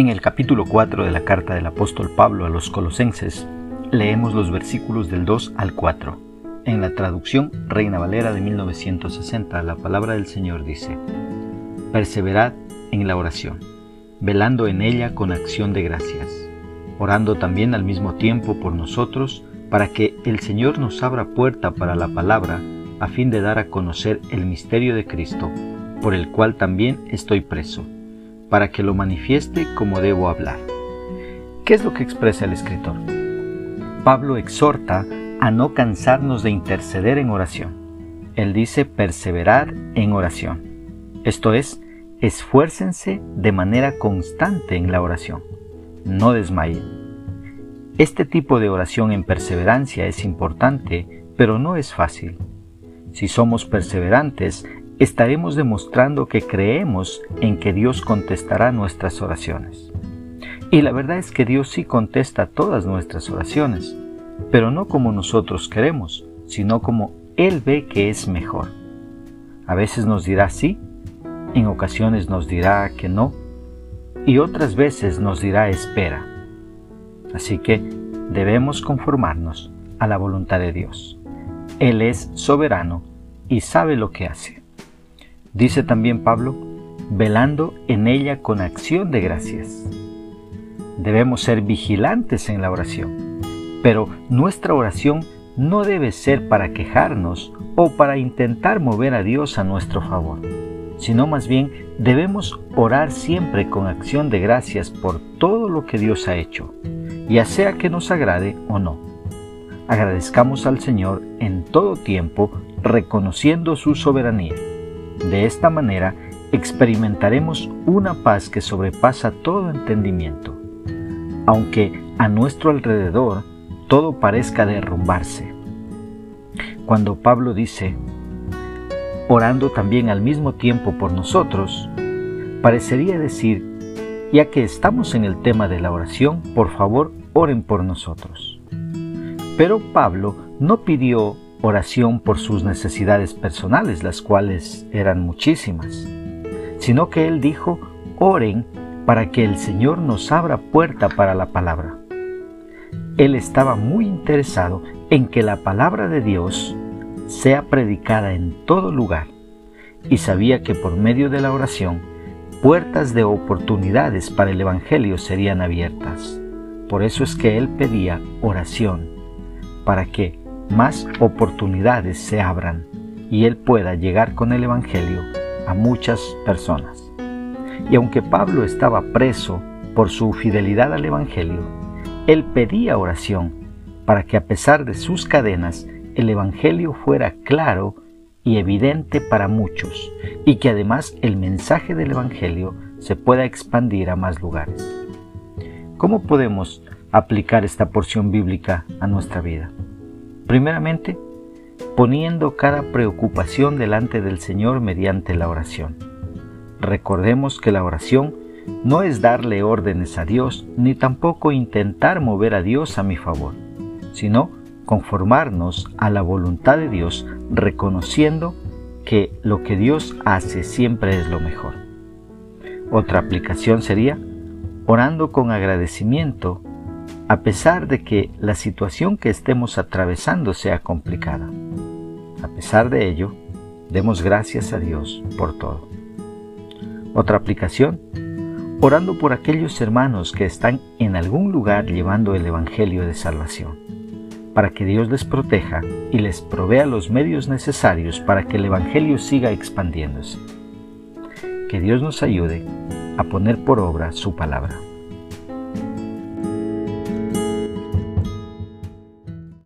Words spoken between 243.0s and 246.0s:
de salvación, para que Dios les proteja